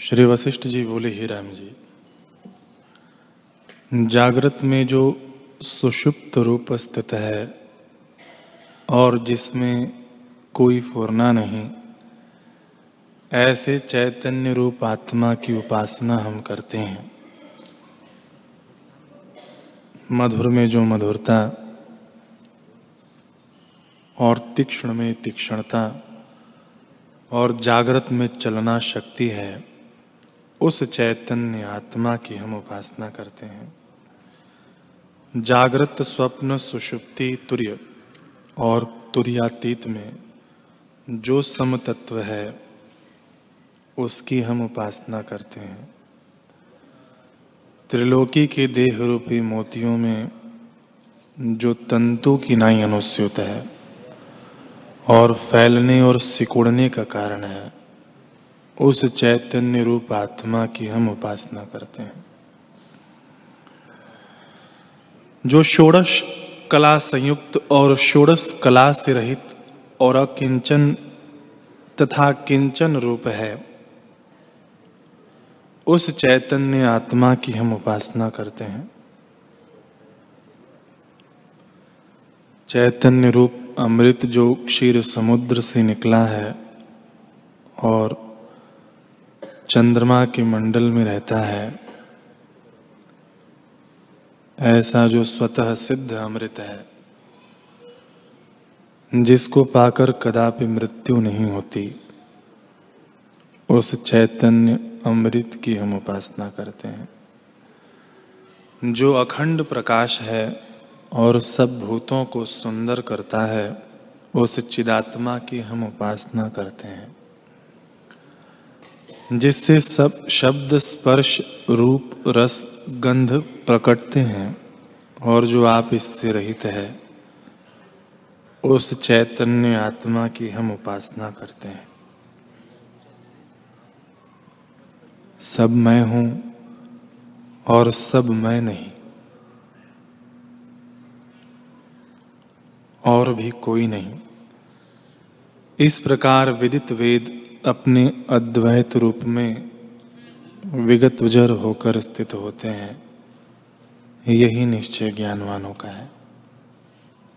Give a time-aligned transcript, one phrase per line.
[0.00, 1.76] श्री वशिष्ठ जी बोले, ही राम जी,
[4.06, 7.68] जागृत में जो सुषुप्त रूप स्थित है
[8.88, 10.04] और जिसमें
[10.54, 11.70] कोई फुरना नहीं,
[13.32, 17.12] ऐसे चैतन्य रूप आत्मा की उपासना हम करते हैं।
[20.12, 21.40] मधुर में जो मधुरता
[24.18, 26.04] और तीक्ष्ण में तीक्ष्णता
[27.30, 29.69] और जागृत में चलना शक्ति है
[30.60, 33.74] उस चैतन्य आत्मा की हम उपासना करते हैं।
[35.36, 37.78] जागृत स्वप्न सुषुप्ति तुर्य
[38.58, 40.12] और तुर्यातीत में
[41.10, 42.62] जो सम तत्व है,
[43.98, 45.94] उसकी हम उपासना करते हैं।
[47.90, 50.30] त्रिलोकी के देह रूपी मोतियों में
[51.40, 53.70] जो तंतु की नाई अनुस्यूत है
[55.08, 57.79] और फैलने और सिकुड़ने का कारण है
[58.80, 62.24] उस चैतन्य रूप आत्मा की हम उपासना करते हैं।
[65.46, 66.22] जो षोड़श
[66.70, 69.42] कला संयुक्त और षोड़श कला से रहित
[70.00, 70.96] और अकिंचन
[72.02, 73.66] तथा किंचन रूप है,
[75.86, 78.90] उस चैतन्य आत्मा की हम उपासना करते हैं।
[82.68, 86.54] चैतन्य रूप अमृत जो क्षीर समुद्र से निकला है
[87.82, 88.29] और
[89.70, 91.80] चंद्रमा के मंडल में रहता है।
[94.60, 96.86] ऐसा जो स्वतः सिद्ध अमृत है,
[99.14, 102.00] जिसको पाकर कदापि मृत्यु नहीं होती,
[103.68, 107.08] उस चैतन्य अमृत की हम उपासना करते हैं।
[108.92, 110.62] जो अखंड प्रकाश है
[111.12, 113.82] और सब भूतों को सुंदर करता है,
[114.34, 117.19] उस चिदात्मा की हम उपासना करते हैं।
[119.32, 124.56] जिससे सब शब्द स्पर्श रूप रस गंध प्रकटते हैं
[125.22, 127.02] और जो आप इससे रहित है,
[128.64, 131.88] उस चैतन्य आत्मा की हम उपासना करते हैं।
[135.40, 136.54] सब मैं हूँ
[137.66, 138.90] और सब मैं नहीं।
[143.04, 144.14] और भी कोई नहीं।
[145.78, 149.70] इस प्रकार विदित वेद अपने अद्वैत रूप में
[150.66, 153.02] विगत जर होकर स्थित होते हैं।
[154.28, 156.19] यही निश्चय ज्ञानवानों का है।